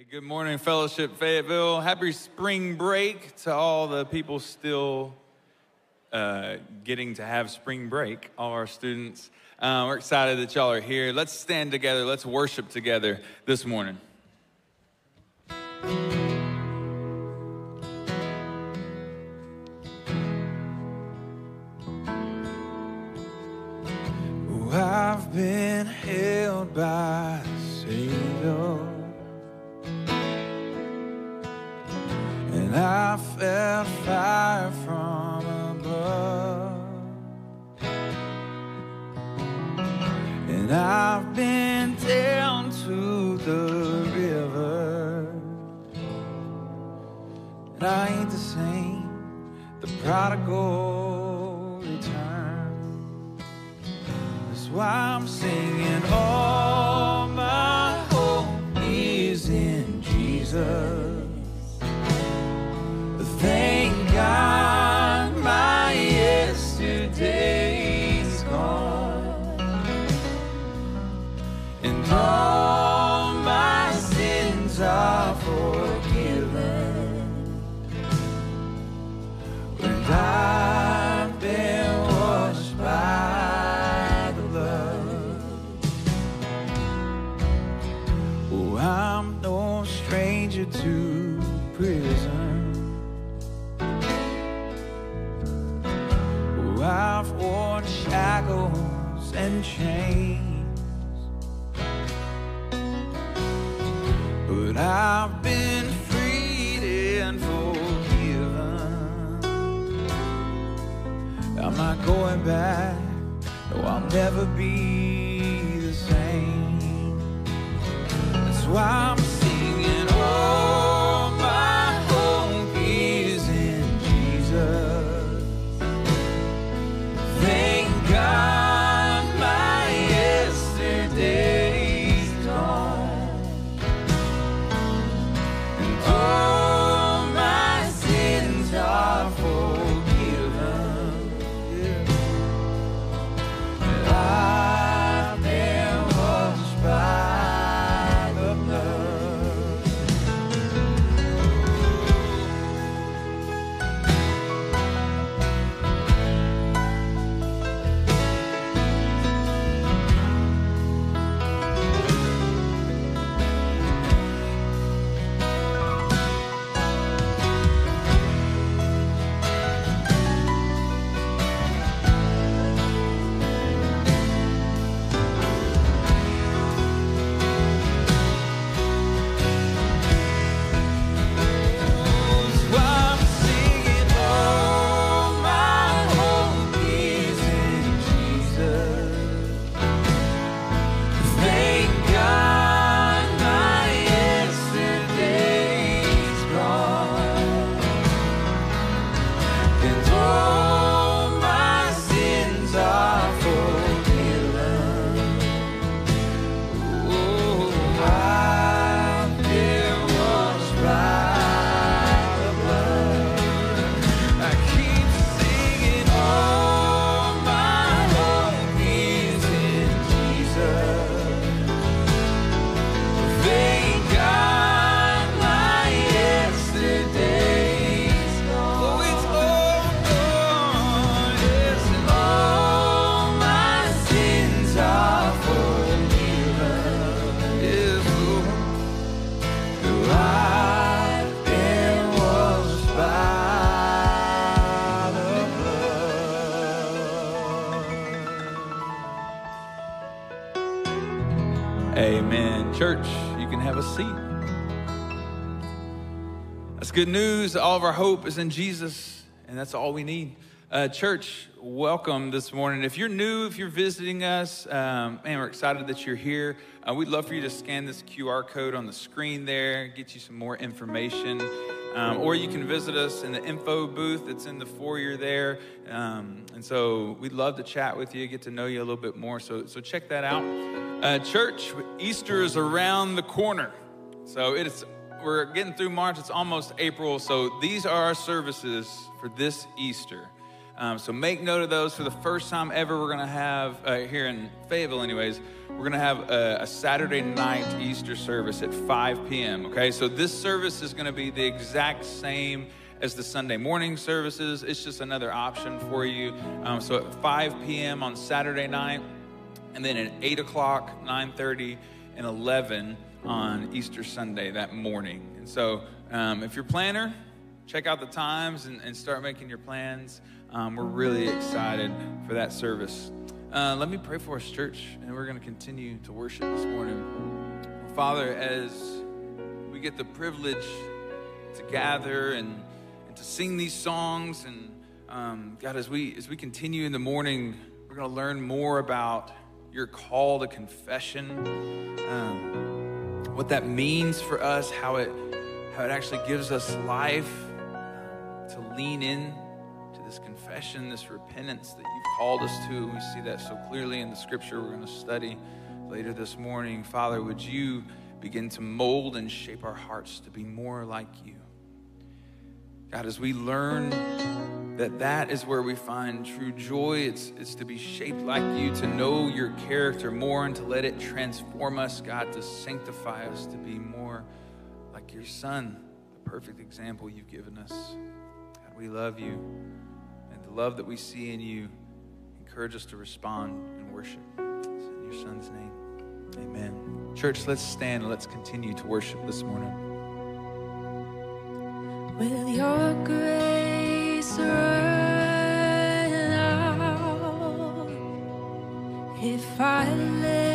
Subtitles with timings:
[0.00, 1.82] Hey, good morning, Fellowship Fayetteville.
[1.82, 5.12] Happy spring break to all the people still
[6.10, 9.30] uh, getting to have spring break, all our students.
[9.58, 11.12] Uh, we're excited that y'all are here.
[11.12, 12.06] Let's stand together.
[12.06, 13.98] Let's worship together this morning.
[24.72, 27.49] I've been held by
[50.10, 53.44] prodigal returned.
[54.48, 55.69] That's why I'm singing.
[111.62, 112.96] I'm not going back,
[113.70, 117.18] no, I'll never be the same.
[118.32, 119.18] That's why I'm
[257.10, 257.56] news.
[257.56, 260.36] All of our hope is in Jesus, and that's all we need.
[260.70, 262.84] Uh, church, welcome this morning.
[262.84, 266.56] If you're new, if you're visiting us, um, man, we're excited that you're here.
[266.88, 270.14] Uh, we'd love for you to scan this QR code on the screen there, get
[270.14, 271.40] you some more information.
[271.96, 275.58] Um, or you can visit us in the info booth that's in the foyer there.
[275.88, 278.96] Um, and so we'd love to chat with you, get to know you a little
[278.96, 279.40] bit more.
[279.40, 280.44] So, so check that out.
[281.02, 283.72] Uh, church, Easter is around the corner.
[284.24, 284.84] So it's
[285.22, 286.18] we're getting through March.
[286.18, 287.18] It's almost April.
[287.18, 290.28] So these are our services for this Easter.
[290.76, 291.94] Um, so make note of those.
[291.94, 295.76] For the first time ever, we're going to have, uh, here in Fayetteville, anyways, we're
[295.76, 299.66] going to have a, a, Saturday night Easter service at 5 p.m.
[299.66, 302.68] Okay, so this service is going to be the exact same
[303.02, 304.62] as the Sunday morning services.
[304.62, 306.34] It's just another option for you.
[306.64, 308.02] Um, so at 5 p.m.
[308.02, 309.02] on Saturday night,
[309.74, 311.76] and then at 8 o'clock, 9:30,
[312.16, 315.22] and 11 on Easter Sunday that morning.
[315.36, 317.14] And so um, if you're a planner,
[317.66, 320.20] check out the times and, and start making your plans.
[320.50, 321.92] Um, we're really excited
[322.26, 323.12] for that service.
[323.52, 326.64] Uh, let me pray for us, church, and we're going to continue to worship this
[326.64, 327.04] morning.
[327.94, 329.02] Father, as
[329.70, 330.66] we get the privilege
[331.54, 332.62] to gather and
[333.20, 334.44] to sing these songs.
[334.44, 334.70] And
[335.08, 337.54] um, God, as we as we continue in the morning,
[337.88, 339.32] we're going to learn more about
[339.72, 341.30] your call to confession,
[342.08, 342.79] um,
[343.28, 345.10] what that means for us, how it
[345.76, 347.30] how it actually gives us life
[348.50, 349.32] to lean in
[349.94, 352.86] to this confession, this repentance that you've called us to.
[352.86, 355.38] We see that so clearly in the scripture we're going to study
[355.88, 356.84] later this morning.
[356.84, 357.84] Father, would you
[358.20, 361.36] begin to mold and shape our hearts to be more like you?
[362.90, 363.90] God, as we learn
[364.80, 368.74] that that is where we find true joy, it's, it's to be shaped like you,
[368.74, 373.44] to know your character more, and to let it transform us, God, to sanctify us,
[373.44, 374.24] to be more
[374.94, 375.76] like your Son,
[376.14, 377.70] the perfect example you've given us.
[377.70, 379.32] God, we love you,
[380.32, 381.68] and the love that we see in you
[382.38, 384.22] encourage us to respond and worship.
[384.38, 385.72] It's in your Son's name.
[386.38, 387.12] Amen.
[387.14, 389.90] Church, let's stand and let's continue to worship this morning
[392.18, 393.29] with your grace
[394.48, 397.88] run out
[399.22, 400.49] if I let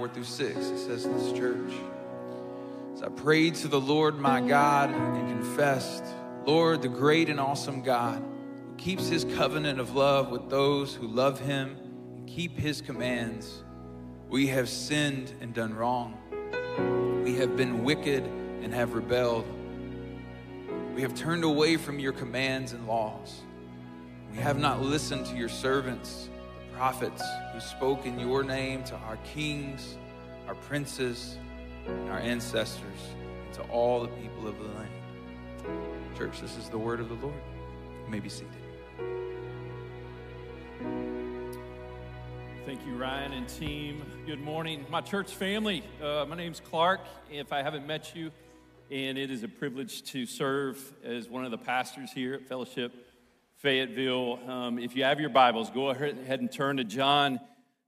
[0.00, 1.74] 4 through 6, it says in this church.
[2.94, 6.02] As I prayed to the Lord my God and confessed,
[6.46, 8.22] Lord, the great and awesome God,
[8.66, 11.76] who keeps his covenant of love with those who love him
[12.16, 13.62] and keep his commands,
[14.30, 16.16] we have sinned and done wrong.
[17.22, 18.24] We have been wicked
[18.62, 19.44] and have rebelled.
[20.94, 23.42] We have turned away from your commands and laws.
[24.32, 26.30] We have not listened to your servants,
[26.80, 27.22] prophets,
[27.52, 29.98] who spoke in your name to our kings,
[30.48, 31.36] our princes,
[31.86, 33.00] and our ancestors,
[33.44, 34.88] and to all the people of the land.
[36.16, 37.36] Church, this is the word of the Lord.
[38.06, 38.48] You may be seated.
[42.64, 44.02] Thank you, Ryan and team.
[44.24, 45.84] Good morning, my church family.
[46.02, 47.02] Uh, my name's Clark.
[47.30, 48.30] If I haven't met you,
[48.90, 53.09] and it is a privilege to serve as one of the pastors here at Fellowship
[53.60, 54.38] Fayetteville.
[54.48, 57.38] Um, if you have your Bibles, go ahead and turn to John.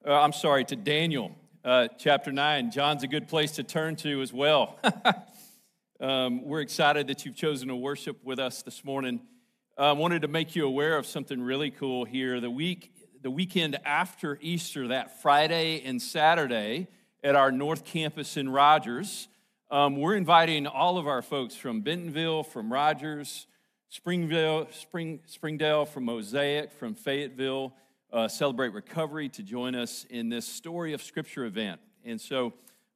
[0.06, 2.70] Uh, I'm sorry, to Daniel uh, chapter nine.
[2.70, 4.78] John's a good place to turn to as well.
[6.00, 9.22] um, we're excited that you've chosen to worship with us this morning.
[9.78, 12.38] I wanted to make you aware of something really cool here.
[12.38, 16.86] The week, the weekend after Easter, that Friday and Saturday
[17.24, 19.26] at our North Campus in Rogers,
[19.70, 23.46] um, we're inviting all of our folks from Bentonville, from Rogers,
[23.92, 27.74] Springville, Spring, Springdale, from Mosaic, from Fayetteville,
[28.10, 31.78] uh, Celebrate Recovery to join us in this Story of Scripture event.
[32.02, 32.54] And so,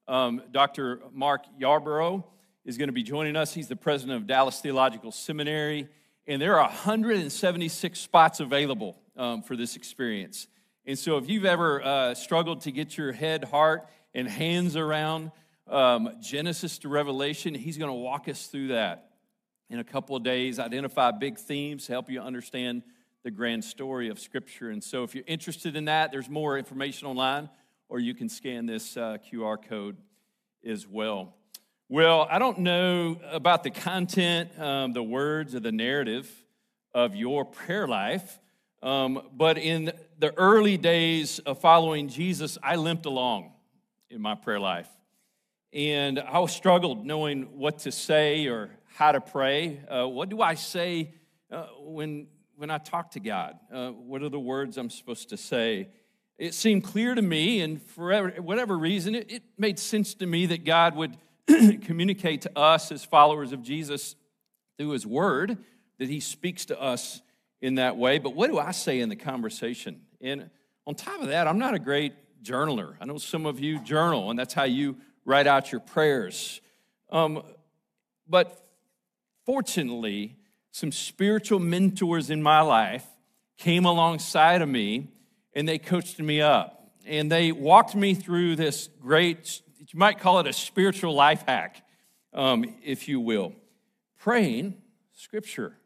[0.09, 1.03] um, Dr.
[1.13, 2.25] Mark Yarbrough
[2.65, 3.53] is going to be joining us.
[3.53, 5.87] He's the president of Dallas Theological Seminary,
[6.27, 10.47] and there are 176 spots available um, for this experience.
[10.87, 15.31] And so, if you've ever uh, struggled to get your head, heart, and hands around
[15.69, 19.06] um, Genesis to Revelation, he's going to walk us through that
[19.69, 22.83] in a couple of days, identify big themes, help you understand
[23.25, 24.71] the grand story of Scripture.
[24.71, 27.49] And so, if you're interested in that, there's more information online,
[27.89, 29.97] or you can scan this uh, QR code
[30.65, 31.35] as well.
[31.89, 36.31] Well, I don't know about the content, um, the words, or the narrative
[36.95, 38.41] of your prayer life,
[38.83, 43.53] um, but in the early days of following Jesus, I limped along
[44.11, 44.89] in my prayer life.
[45.73, 49.79] And I struggled knowing what to say or how to pray.
[49.91, 51.13] Uh, what do I say
[51.53, 53.59] uh, when, when I talk to God?
[53.71, 55.91] Uh, what are the words I'm supposed to say?
[56.39, 60.47] It seemed clear to me, and for whatever reason, it, it made sense to me
[60.47, 64.17] that God would communicate to us as followers of Jesus
[64.79, 65.59] through His Word,
[65.99, 67.21] that He speaks to us
[67.61, 68.19] in that way.
[68.19, 70.01] But what do I say in the conversation?
[70.23, 70.49] And
[70.87, 72.95] on top of that, I'm not a great journaler.
[72.99, 76.63] I know some of you journal, and that's how you write out your prayers.
[77.11, 77.43] Um,
[78.27, 78.66] but
[79.47, 80.37] fortunately,
[80.73, 83.07] some spiritual mentors in my life
[83.57, 85.09] came alongside of me
[85.55, 86.91] and they coached me up.
[87.07, 91.83] And they walked me through this great, you might call it a spiritual life hack,
[92.35, 93.55] um, if you will.
[94.19, 94.75] Praying
[95.13, 95.77] scripture.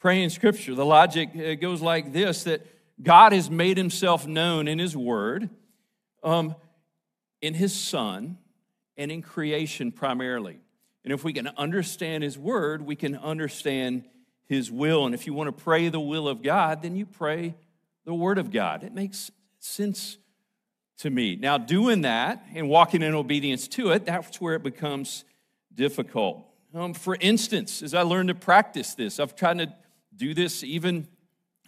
[0.00, 0.74] Praying scripture.
[0.74, 2.66] The logic uh, goes like this that
[3.00, 5.48] God has made himself known in his word,
[6.22, 6.56] um,
[7.40, 8.38] in his son,
[8.96, 10.58] and in creation primarily.
[11.06, 14.02] And if we can understand His Word, we can understand
[14.44, 15.06] His will.
[15.06, 17.54] And if you want to pray the will of God, then you pray
[18.04, 18.82] the Word of God.
[18.82, 20.18] It makes sense
[20.98, 21.36] to me.
[21.36, 25.24] Now, doing that and walking in obedience to it, that's where it becomes
[25.72, 26.44] difficult.
[26.74, 29.72] Um, for instance, as I learned to practice this, I've tried to
[30.16, 31.06] do this even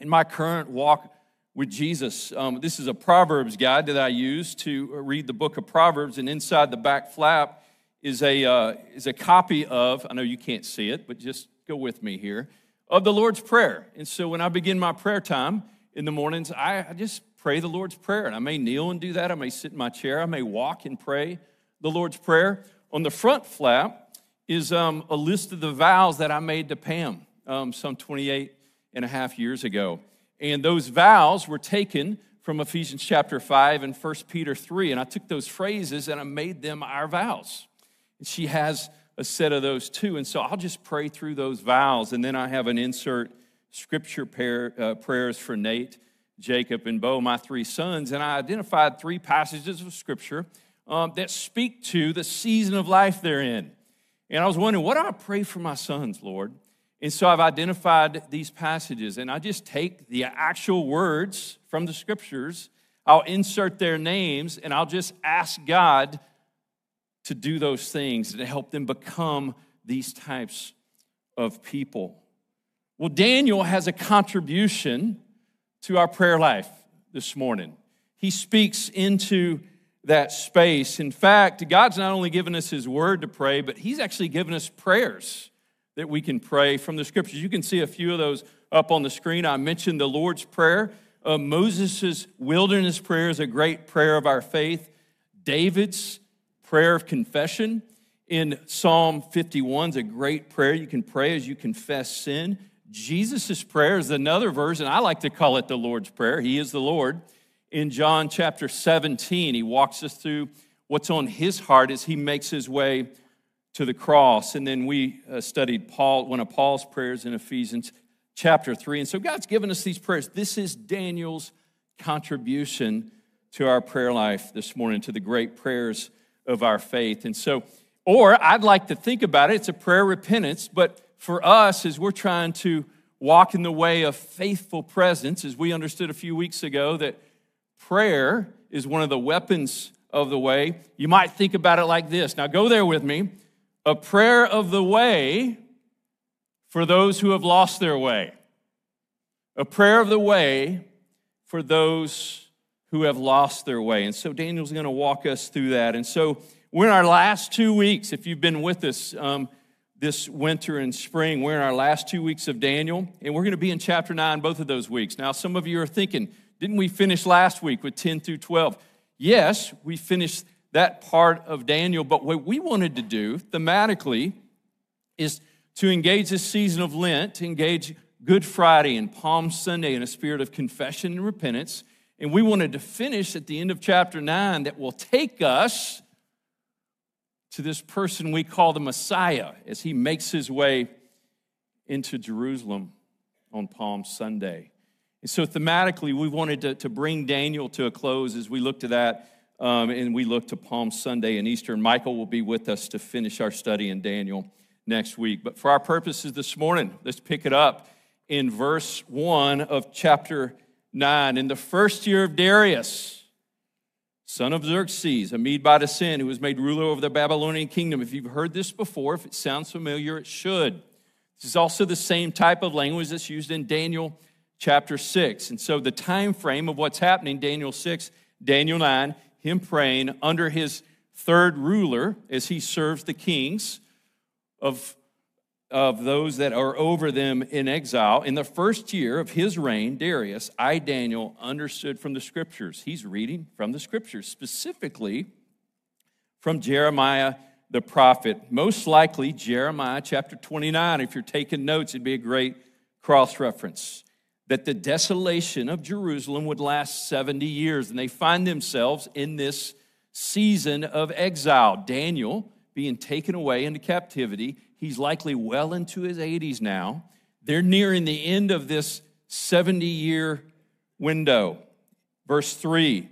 [0.00, 1.14] in my current walk
[1.54, 2.33] with Jesus.
[2.33, 6.18] Um, this is a Proverbs guide that I use to read the book of Proverbs,
[6.18, 7.62] and inside the back flap
[8.02, 11.48] is a, uh, is a copy of, I know you can't see it, but just
[11.66, 12.48] go with me here,
[12.88, 13.86] of the Lord's Prayer.
[13.96, 15.62] And so when I begin my prayer time
[15.94, 18.26] in the mornings, I, I just pray the Lord's Prayer.
[18.26, 20.42] And I may kneel and do that, I may sit in my chair, I may
[20.42, 21.38] walk and pray
[21.80, 22.64] the Lord's Prayer.
[22.92, 26.76] On the front flap is um, a list of the vows that I made to
[26.76, 28.54] Pam um, some 28
[28.94, 30.00] and a half years ago.
[30.40, 34.92] And those vows were taken from Ephesians chapter 5 and 1 Peter 3.
[34.92, 37.67] And I took those phrases and I made them our vows.
[38.22, 40.16] She has a set of those too.
[40.16, 42.12] And so I'll just pray through those vows.
[42.12, 43.30] And then I have an insert
[43.70, 45.98] scripture pair, uh, prayers for Nate,
[46.38, 48.12] Jacob, and Bo, my three sons.
[48.12, 50.46] And I identified three passages of scripture
[50.87, 53.72] um, that speak to the season of life they're in.
[54.30, 56.52] And I was wondering, what do I pray for my sons, Lord?
[57.00, 61.92] And so I've identified these passages, and I just take the actual words from the
[61.92, 62.70] scriptures,
[63.06, 66.18] I'll insert their names, and I'll just ask God
[67.28, 69.54] to do those things to help them become
[69.85, 70.73] these types
[71.37, 72.23] of people.
[72.97, 75.20] Well, Daniel has a contribution
[75.82, 76.70] to our prayer life
[77.12, 77.76] this morning.
[78.16, 79.61] He speaks into
[80.04, 81.00] that space.
[81.00, 84.54] In fact, God's not only given us His word to pray, but He's actually given
[84.54, 85.50] us prayers
[85.97, 87.42] that we can pray from the scriptures.
[87.42, 88.42] You can see a few of those
[88.73, 89.44] up on the screen.
[89.44, 90.92] I mentioned the Lord's Prayer.
[91.23, 94.88] Uh, Moses' wilderness prayer is a great prayer of our faith.
[95.42, 96.20] David's
[96.68, 97.82] prayer of confession
[98.26, 102.59] in Psalm 51 is a great prayer you can pray as you confess sin.
[102.90, 104.87] Jesus' prayer is another version.
[104.87, 106.42] I like to call it the Lord's Prayer.
[106.42, 107.22] He is the Lord.
[107.70, 110.50] In John chapter 17, he walks us through
[110.88, 113.09] what's on his heart as he makes his way
[113.72, 114.54] to the cross.
[114.54, 117.92] And then we uh, studied Paul, one of Paul's prayers in Ephesians
[118.35, 119.00] chapter 3.
[119.00, 120.28] And so God's given us these prayers.
[120.28, 121.50] This is Daniel's
[121.98, 123.11] contribution
[123.52, 126.11] to our prayer life this morning, to the great prayers
[126.48, 127.24] of our faith.
[127.24, 127.62] And so,
[128.04, 132.00] or I'd like to think about it, it's a prayer repentance, but for us, as
[132.00, 132.84] we're trying to
[133.20, 137.20] walk in the way of faithful presence, as we understood a few weeks ago that
[137.78, 142.08] prayer is one of the weapons of the way, you might think about it like
[142.08, 142.37] this.
[142.37, 143.30] Now, go there with me
[143.84, 145.58] a prayer of the way
[146.70, 148.32] for those who have lost their way.
[149.56, 150.84] A prayer of the way
[151.46, 152.47] for those
[152.90, 154.05] who have lost their way.
[154.05, 155.94] And so Daniel's going to walk us through that.
[155.94, 156.38] And so
[156.72, 158.12] we're in our last two weeks.
[158.12, 159.48] If you've been with us um,
[159.98, 163.53] this winter and spring, we're in our last two weeks of Daniel, and we're going
[163.53, 165.18] to be in chapter 9 both of those weeks.
[165.18, 166.29] Now, some of you are thinking,
[166.61, 168.79] didn't we finish last week with 10 through 12?
[169.18, 172.05] Yes, we finished that part of Daniel.
[172.05, 174.33] But what we wanted to do thematically
[175.16, 175.40] is
[175.77, 180.07] to engage this season of Lent, to engage Good Friday and Palm Sunday in a
[180.07, 181.85] spirit of confession and repentance.
[182.18, 186.02] And we wanted to finish at the end of chapter 9 that will take us
[187.52, 190.88] to this person we call the Messiah as he makes his way
[191.87, 192.92] into Jerusalem
[193.52, 194.70] on Palm Sunday.
[195.22, 198.81] And so, thematically, we wanted to, to bring Daniel to a close as we look
[198.81, 201.72] to that um, and we look to Palm Sunday and Easter.
[201.72, 204.46] And Michael will be with us to finish our study in Daniel
[204.87, 205.42] next week.
[205.42, 207.88] But for our purposes this morning, let's pick it up
[208.28, 210.54] in verse 1 of chapter
[210.92, 211.37] 9.
[211.37, 213.24] In the first year of Darius,
[214.24, 218.03] son of Xerxes, a Mede by descent, who was made ruler over the Babylonian kingdom.
[218.03, 220.83] If you've heard this before, if it sounds familiar, it should.
[221.40, 224.18] This is also the same type of language that's used in Daniel
[224.59, 225.51] chapter 6.
[225.51, 228.11] And so the time frame of what's happening, Daniel 6,
[228.42, 230.83] Daniel 9, him praying under his
[231.14, 233.81] third ruler as he serves the kings
[234.61, 234.96] of,
[235.70, 238.22] of those that are over them in exile.
[238.22, 242.83] In the first year of his reign, Darius, I, Daniel, understood from the scriptures.
[242.85, 245.26] He's reading from the scriptures, specifically
[246.40, 247.35] from Jeremiah
[247.70, 248.50] the prophet.
[248.50, 251.00] Most likely, Jeremiah chapter 29.
[251.02, 252.57] If you're taking notes, it'd be a great
[253.02, 254.04] cross reference
[254.46, 257.90] that the desolation of Jerusalem would last 70 years.
[257.90, 259.74] And they find themselves in this
[260.12, 261.85] season of exile.
[261.87, 264.57] Daniel being taken away into captivity.
[264.78, 267.04] He's likely well into his 80s now.
[267.42, 270.42] They're nearing the end of this 70 year
[270.98, 271.58] window.
[272.26, 273.08] Verse 3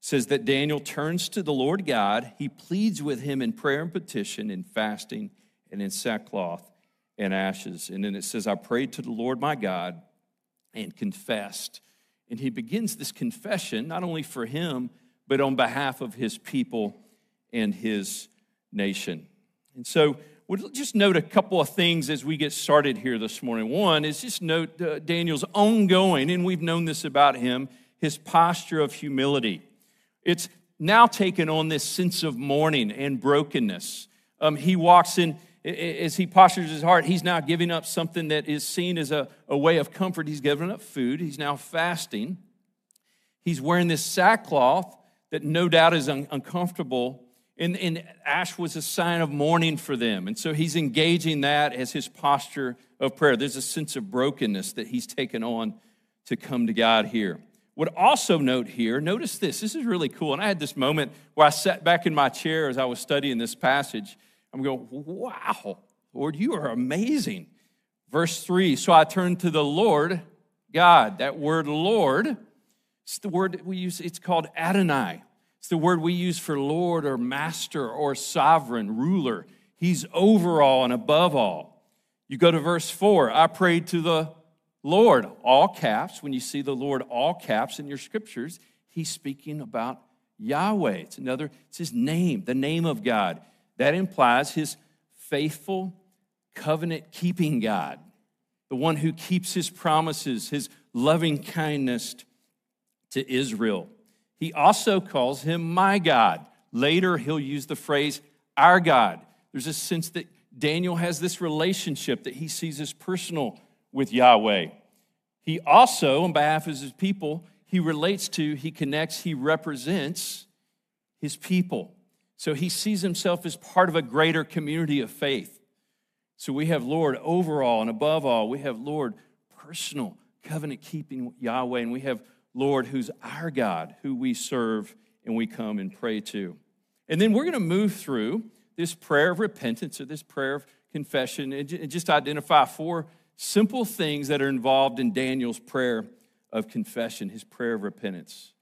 [0.00, 2.32] says that Daniel turns to the Lord God.
[2.38, 5.30] He pleads with him in prayer and petition, in fasting,
[5.72, 6.70] and in sackcloth
[7.16, 7.90] and ashes.
[7.90, 10.02] And then it says, I prayed to the Lord my God
[10.74, 11.80] and confessed.
[12.28, 14.90] And he begins this confession, not only for him,
[15.26, 16.96] but on behalf of his people
[17.52, 18.28] and his
[18.72, 19.26] nation.
[19.74, 23.42] And so, we'll just note a couple of things as we get started here this
[23.42, 23.68] morning.
[23.68, 28.80] One is just note uh, Daniel's ongoing, and we've known this about him, his posture
[28.80, 29.62] of humility.
[30.22, 34.08] It's now taken on this sense of mourning and brokenness.
[34.40, 38.46] Um, he walks in, as he postures his heart, he's now giving up something that
[38.48, 40.28] is seen as a, a way of comfort.
[40.28, 42.38] He's given up food, he's now fasting.
[43.44, 44.96] He's wearing this sackcloth
[45.30, 47.23] that no doubt is un- uncomfortable.
[47.56, 50.26] And, and, ash was a sign of mourning for them.
[50.26, 53.36] And so he's engaging that as his posture of prayer.
[53.36, 55.74] There's a sense of brokenness that he's taken on
[56.26, 57.40] to come to God here.
[57.76, 60.32] Would also note here, notice this, this is really cool.
[60.32, 62.98] And I had this moment where I sat back in my chair as I was
[62.98, 64.16] studying this passage.
[64.52, 65.78] I'm going, wow,
[66.12, 67.48] Lord, you are amazing.
[68.10, 70.20] Verse three, so I turned to the Lord
[70.72, 71.18] God.
[71.18, 72.36] That word Lord,
[73.02, 75.22] it's the word that we use, it's called Adonai.
[75.64, 79.46] It's the word we use for Lord or master or sovereign, ruler.
[79.76, 81.82] He's over all and above all.
[82.28, 84.28] You go to verse 4 I prayed to the
[84.82, 86.22] Lord, all caps.
[86.22, 90.02] When you see the Lord, all caps in your scriptures, he's speaking about
[90.38, 90.96] Yahweh.
[90.96, 93.40] It's another, it's his name, the name of God.
[93.78, 94.76] That implies his
[95.14, 95.94] faithful,
[96.54, 98.00] covenant keeping God,
[98.68, 102.16] the one who keeps his promises, his loving kindness
[103.12, 103.88] to Israel.
[104.44, 106.44] He also calls him my God.
[106.70, 108.20] Later, he'll use the phrase
[108.58, 109.20] our God.
[109.52, 110.26] There's a sense that
[110.58, 113.58] Daniel has this relationship that he sees as personal
[113.90, 114.66] with Yahweh.
[115.40, 120.44] He also, on behalf of his people, he relates to, he connects, he represents
[121.22, 121.94] his people.
[122.36, 125.58] So he sees himself as part of a greater community of faith.
[126.36, 129.14] So we have Lord overall and above all, we have Lord
[129.56, 132.20] personal, covenant keeping Yahweh, and we have
[132.54, 136.56] Lord, who's our God, who we serve and we come and pray to.
[137.08, 138.44] And then we're going to move through
[138.76, 144.28] this prayer of repentance or this prayer of confession and just identify four simple things
[144.28, 146.06] that are involved in Daniel's prayer
[146.52, 148.54] of confession, his prayer of repentance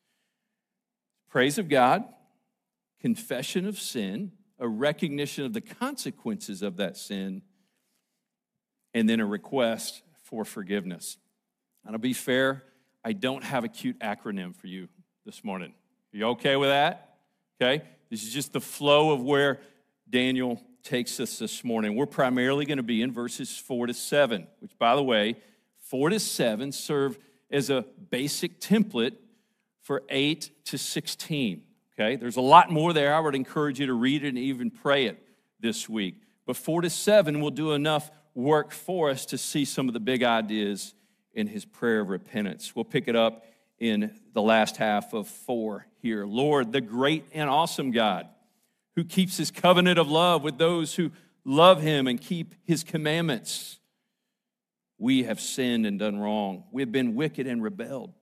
[1.33, 2.05] praise of God,
[3.00, 7.40] confession of sin, a recognition of the consequences of that sin,
[8.92, 11.16] and then a request for forgiveness.
[11.87, 12.64] And to be fair,
[13.04, 14.88] I don't have a cute acronym for you
[15.24, 15.72] this morning.
[16.14, 17.16] Are you okay with that?
[17.60, 17.84] Okay?
[18.10, 19.60] This is just the flow of where
[20.08, 21.96] Daniel takes us this morning.
[21.96, 25.36] We're primarily going to be in verses 4 to 7, which, by the way,
[25.80, 27.18] 4 to 7 serve
[27.50, 29.16] as a basic template
[29.80, 31.62] for 8 to 16.
[31.94, 32.16] Okay?
[32.16, 33.14] There's a lot more there.
[33.14, 35.26] I would encourage you to read it and even pray it
[35.58, 36.20] this week.
[36.46, 40.00] But 4 to 7 will do enough work for us to see some of the
[40.00, 40.94] big ideas
[41.34, 42.74] in his prayer of repentance.
[42.74, 43.44] We'll pick it up
[43.78, 46.24] in the last half of four here.
[46.24, 48.28] Lord, the great and awesome God
[48.96, 51.10] who keeps his covenant of love with those who
[51.44, 53.78] love him and keep his commandments.
[54.98, 56.64] We have sinned and done wrong.
[56.70, 58.12] We have been wicked and rebelled.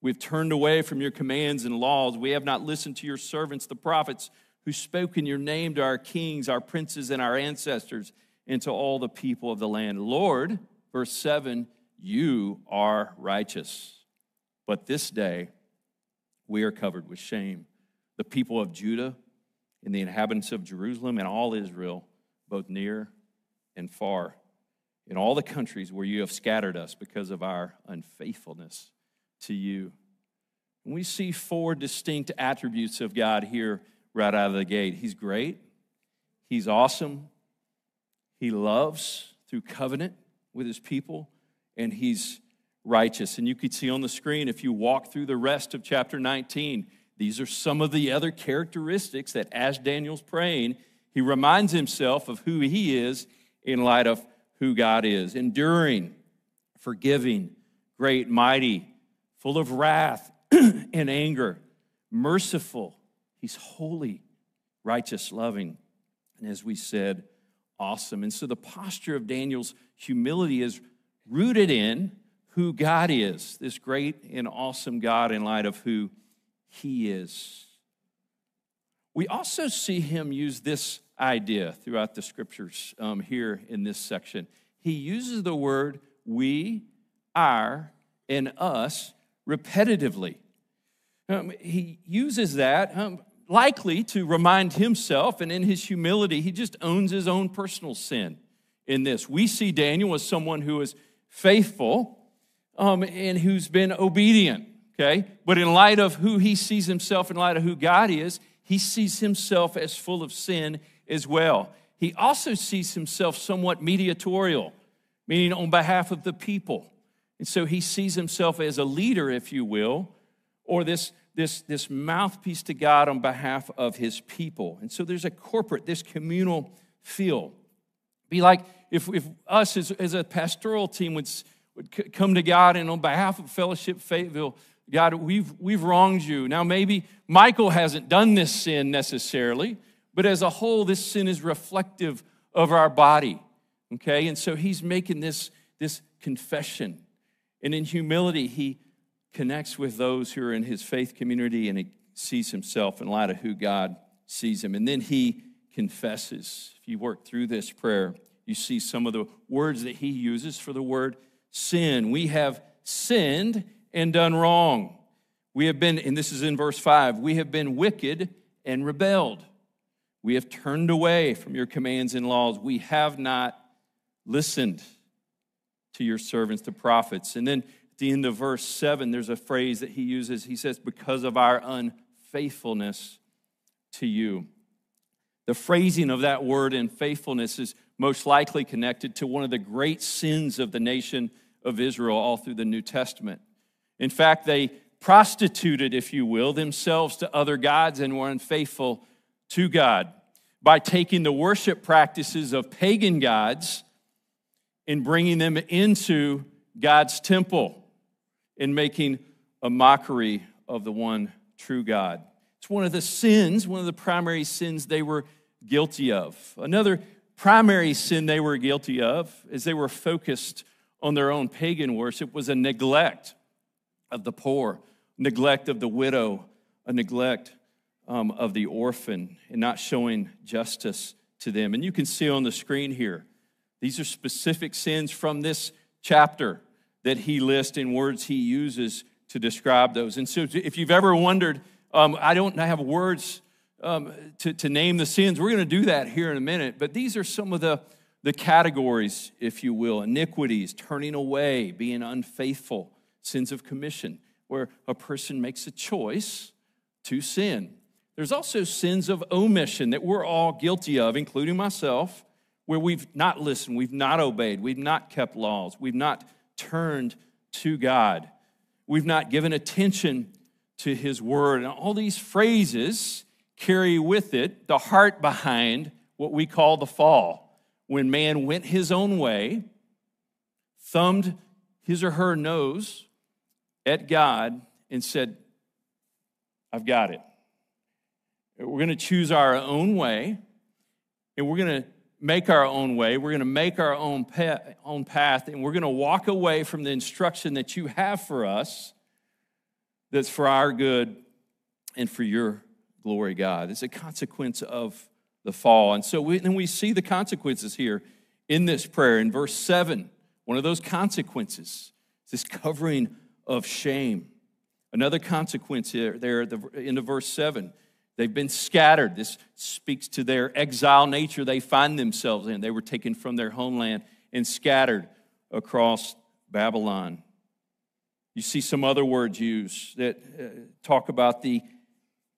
[0.00, 2.16] We've turned away from your commands and laws.
[2.16, 4.30] We have not listened to your servants, the prophets,
[4.64, 8.12] who spoke in your name to our kings, our princes, and our ancestors,
[8.46, 10.00] and to all the people of the land.
[10.00, 10.58] Lord,
[10.92, 11.66] verse 7
[12.04, 13.94] you are righteous.
[14.66, 15.48] But this day,
[16.46, 17.64] we are covered with shame.
[18.18, 19.16] The people of Judah
[19.82, 22.06] and the inhabitants of Jerusalem and all Israel,
[22.48, 23.08] both near
[23.74, 24.36] and far,
[25.06, 28.90] in all the countries where you have scattered us because of our unfaithfulness
[29.40, 29.90] to you.
[30.84, 33.80] And we see four distinct attributes of God here
[34.12, 34.94] right out of the gate.
[34.94, 35.58] He's great,
[36.50, 37.30] He's awesome,
[38.38, 40.14] He loves through covenant
[40.52, 41.30] with His people,
[41.76, 42.40] and he's
[42.84, 43.38] righteous.
[43.38, 46.20] And you could see on the screen if you walk through the rest of chapter
[46.20, 50.76] 19, these are some of the other characteristics that as Daniel's praying,
[51.12, 53.26] he reminds himself of who he is
[53.62, 54.24] in light of
[54.58, 56.14] who God is enduring,
[56.78, 57.50] forgiving,
[57.98, 58.88] great, mighty,
[59.38, 61.58] full of wrath and anger,
[62.10, 62.96] merciful.
[63.40, 64.22] He's holy,
[64.82, 65.76] righteous, loving.
[66.40, 67.24] And as we said,
[67.78, 68.22] awesome.
[68.22, 70.80] And so the posture of Daniel's humility is
[71.28, 72.12] rooted in
[72.50, 76.10] who God is, this great and awesome God in light of who
[76.68, 77.66] He is.
[79.14, 84.46] We also see Him use this idea throughout the scriptures um, here in this section.
[84.80, 86.84] He uses the word we,
[87.34, 87.92] our,
[88.28, 89.12] and us
[89.48, 90.36] repetitively.
[91.28, 96.76] Um, he uses that um, likely to remind himself, and in his humility, he just
[96.82, 98.38] owns his own personal sin
[98.86, 99.28] in this.
[99.28, 100.94] We see Daniel as someone who is
[101.34, 102.16] faithful
[102.78, 105.26] um, and who's been obedient, okay?
[105.44, 108.78] But in light of who he sees himself, in light of who God is, he
[108.78, 111.70] sees himself as full of sin as well.
[111.96, 114.72] He also sees himself somewhat mediatorial,
[115.26, 116.92] meaning on behalf of the people.
[117.40, 120.08] And so he sees himself as a leader, if you will,
[120.64, 124.78] or this, this, this mouthpiece to God on behalf of his people.
[124.80, 126.70] And so there's a corporate, this communal
[127.02, 127.52] feel.
[128.30, 128.60] Be like
[128.94, 131.28] if, if us as, as a pastoral team would,
[131.74, 134.56] would come to God and on behalf of Fellowship Fayetteville,
[134.88, 136.46] God, we've, we've wronged you.
[136.46, 139.78] Now, maybe Michael hasn't done this sin necessarily,
[140.14, 142.22] but as a whole, this sin is reflective
[142.54, 143.42] of our body.
[143.94, 144.28] Okay?
[144.28, 147.02] And so he's making this, this confession.
[147.64, 148.78] And in humility, he
[149.32, 153.30] connects with those who are in his faith community and he sees himself in light
[153.30, 153.96] of who God
[154.28, 154.76] sees him.
[154.76, 156.74] And then he confesses.
[156.80, 158.14] If you work through this prayer,
[158.46, 161.16] you see some of the words that he uses for the word
[161.50, 162.10] sin.
[162.10, 164.98] We have sinned and done wrong.
[165.54, 168.28] We have been, and this is in verse 5, we have been wicked
[168.64, 169.44] and rebelled.
[170.22, 172.58] We have turned away from your commands and laws.
[172.58, 173.58] We have not
[174.26, 174.82] listened
[175.94, 177.36] to your servants, the prophets.
[177.36, 180.44] And then at the end of verse 7, there's a phrase that he uses.
[180.44, 183.18] He says, Because of our unfaithfulness
[183.92, 184.46] to you.
[185.46, 189.58] The phrasing of that word in faithfulness is most likely connected to one of the
[189.58, 191.30] great sins of the nation
[191.64, 193.40] of Israel all through the New Testament.
[193.98, 194.68] In fact, they
[195.00, 199.04] prostituted, if you will, themselves to other gods and were unfaithful
[199.50, 200.12] to God
[200.62, 203.84] by taking the worship practices of pagan gods
[204.86, 206.44] and bringing them into
[206.78, 207.84] God's temple
[208.58, 209.18] and making
[209.62, 212.22] a mockery of the one true God.
[212.58, 215.24] It's one of the sins, one of the primary sins they were
[215.66, 216.54] guilty of.
[216.56, 217.00] Another
[217.36, 220.64] primary sin they were guilty of is they were focused
[221.02, 223.34] on their own pagan worship was a neglect
[224.10, 224.80] of the poor,
[225.18, 226.46] neglect of the widow,
[226.86, 227.54] a neglect
[228.08, 231.74] um, of the orphan, and not showing justice to them.
[231.74, 233.26] And you can see on the screen here,
[233.80, 236.60] these are specific sins from this chapter
[237.02, 240.16] that he lists in words he uses to describe those.
[240.16, 241.60] And so if you've ever wondered,
[241.92, 243.42] um, I don't I have words
[243.84, 246.76] um, to, to name the sins, we're going to do that here in a minute,
[246.78, 247.80] but these are some of the
[248.24, 254.18] the categories, if you will iniquities, turning away, being unfaithful, sins of commission,
[254.48, 256.50] where a person makes a choice
[257.04, 257.74] to sin.
[258.16, 262.24] There's also sins of omission that we're all guilty of, including myself,
[262.64, 266.24] where we've not listened, we've not obeyed, we've not kept laws, we've not
[266.56, 267.14] turned
[267.52, 268.30] to God,
[268.86, 270.32] we've not given attention
[270.78, 271.58] to His word.
[271.62, 273.23] And all these phrases
[273.56, 277.44] carry with it the heart behind what we call the fall
[277.86, 279.64] when man went his own way,
[280.86, 281.36] thumbed
[281.82, 283.06] his or her nose
[283.84, 285.36] at God, and said,
[286.72, 287.20] I've got it.
[288.58, 290.38] We're going to choose our own way,
[291.36, 291.88] and we're going to
[292.20, 293.18] make our own way.
[293.18, 296.64] We're going to make our own, path, own path, and we're going to walk away
[296.64, 298.94] from the instruction that you have for us
[300.10, 301.16] that's for our good
[301.96, 302.64] and for your
[303.04, 303.70] glory, God.
[303.70, 305.08] It's a consequence of
[305.44, 305.94] the fall.
[305.94, 308.02] And so we, we see the consequences here
[308.48, 309.18] in this prayer.
[309.18, 310.10] In verse 7,
[310.46, 311.92] one of those consequences
[312.24, 313.14] is this covering
[313.46, 314.30] of shame.
[314.92, 317.72] Another consequence here, there at the end of verse 7,
[318.16, 319.16] they've been scattered.
[319.16, 322.62] This speaks to their exile nature they find themselves in.
[322.62, 325.08] They were taken from their homeland and scattered
[325.50, 326.16] across
[326.50, 327.22] Babylon.
[328.34, 330.44] You see some other words used that uh,
[330.82, 331.60] talk about the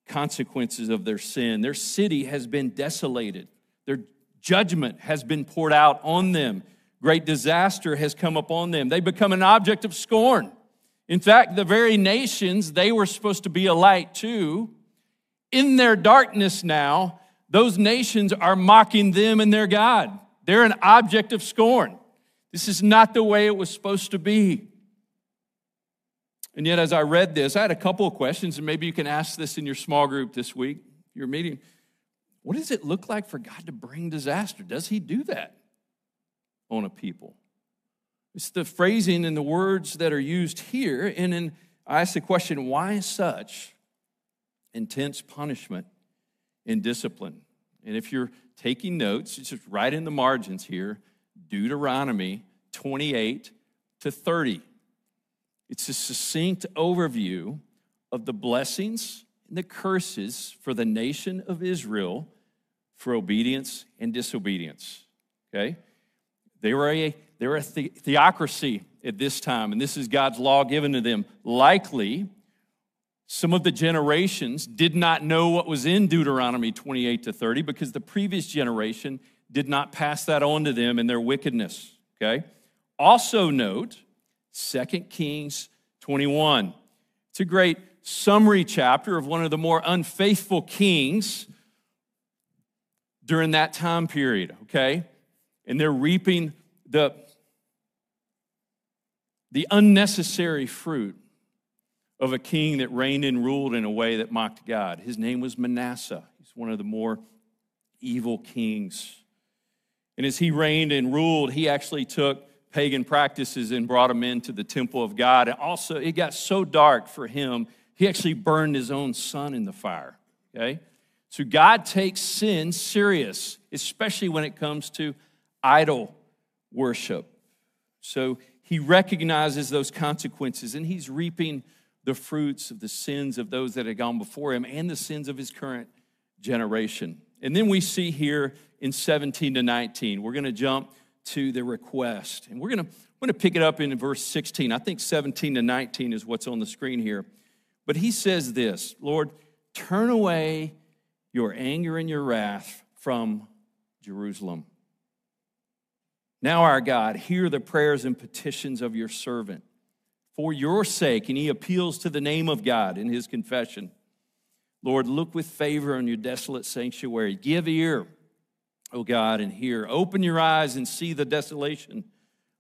[0.07, 1.61] consequences of their sin.
[1.61, 3.49] Their city has been desolated,
[3.87, 4.01] their
[4.40, 6.62] judgment has been poured out on them.
[7.03, 8.88] Great disaster has come upon them.
[8.88, 10.51] They become an object of scorn.
[11.09, 14.71] In fact, the very nations they were supposed to be a light to,
[15.53, 20.19] in their darkness now, those nations are mocking them and their God.
[20.45, 21.99] They're an object of scorn.
[22.53, 24.69] This is not the way it was supposed to be.
[26.57, 28.92] And yet, as I read this, I had a couple of questions, and maybe you
[28.92, 30.79] can ask this in your small group this week,
[31.14, 31.59] your meeting.
[32.42, 34.62] What does it look like for God to bring disaster?
[34.62, 35.57] Does He do that
[36.71, 37.37] on a people?
[38.35, 41.12] It's the phrasing and the words that are used here.
[41.16, 41.53] And then
[41.87, 43.75] I ask the question why such
[44.73, 45.87] intense punishment
[46.64, 47.42] and discipline?
[47.85, 51.01] And if you're taking notes, it's just right in the margins here
[51.49, 53.53] Deuteronomy 28
[54.01, 54.62] to 30.
[55.68, 57.59] It's a succinct overview
[58.12, 62.29] of the blessings and the curses for the nation of Israel
[62.94, 65.05] for obedience and disobedience.
[65.55, 65.76] Okay?
[66.61, 70.38] They were a, they were a the- theocracy at this time, and this is God's
[70.38, 71.24] law given to them.
[71.44, 72.29] Likely,
[73.26, 77.92] some of the generations did not know what was in Deuteronomy 28 to 30 because
[77.92, 81.92] the previous generation did not pass that on to them in their wickedness.
[82.20, 82.44] Okay?
[82.98, 83.98] Also, note
[84.57, 85.69] 2 Kings
[86.01, 86.73] 21.
[87.31, 91.47] It's a great summary chapter of one of the more unfaithful kings
[93.23, 95.05] during that time period, okay?
[95.66, 96.55] And they're reaping
[96.88, 97.14] the,
[99.53, 101.16] the unnecessary fruit
[102.19, 105.01] of a king that reigned and ruled in a way that mocked God.
[105.01, 106.25] His name was Manasseh.
[106.38, 107.19] He's one of the more
[108.01, 109.16] evil kings.
[110.16, 112.42] And as he reigned and ruled, he actually took
[112.77, 115.49] pagan practices and brought them into the temple of God.
[115.49, 119.65] And also, it got so dark for him, he actually burned his own son in
[119.65, 120.19] the fire.
[120.55, 120.81] Okay?
[121.31, 125.15] So God takes sin serious, especially when it comes to
[125.62, 126.15] idol
[126.71, 127.25] worship.
[128.03, 131.62] So he recognizes those consequences and he's reaping
[132.05, 135.29] the fruits of the sins of those that had gone before him and the sins
[135.29, 135.89] of his current
[136.43, 137.23] generation.
[137.41, 140.93] And then we see here in 17 to 19, we're going to jump
[141.27, 142.49] to the request.
[142.51, 144.73] And we're going to, we're going to pick it up in verse 16.
[144.73, 147.25] I think 17 to 19 is what's on the screen here.
[147.87, 149.31] But he says this Lord,
[149.75, 150.75] turn away
[151.33, 153.47] your anger and your wrath from
[154.03, 154.65] Jerusalem.
[156.43, 159.65] Now, our God, hear the prayers and petitions of your servant
[160.37, 161.29] for your sake.
[161.29, 163.91] And he appeals to the name of God in his confession.
[164.83, 167.35] Lord, look with favor on your desolate sanctuary.
[167.35, 168.07] Give ear,
[168.92, 169.87] O God, and hear.
[169.88, 172.05] Open your eyes and see the desolation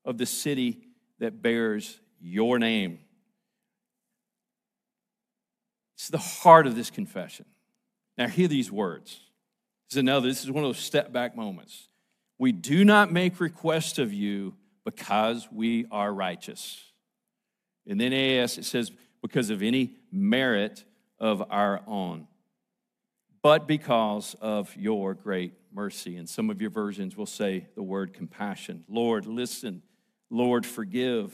[0.04, 0.80] of the city
[1.18, 2.98] that bears your name.
[5.96, 7.46] It's the heart of this confession.
[8.18, 9.20] Now, hear these words.
[9.88, 11.88] This is another, this is one of those step back moments.
[12.38, 16.82] We do not make request of you because we are righteous.
[17.86, 18.90] And then AS, it says,
[19.22, 20.84] because of any merit
[21.18, 22.26] of our own,
[23.42, 26.16] but because of your great mercy.
[26.16, 28.82] And some of your versions will say the word compassion.
[28.88, 29.82] Lord, listen.
[30.30, 31.32] Lord, forgive.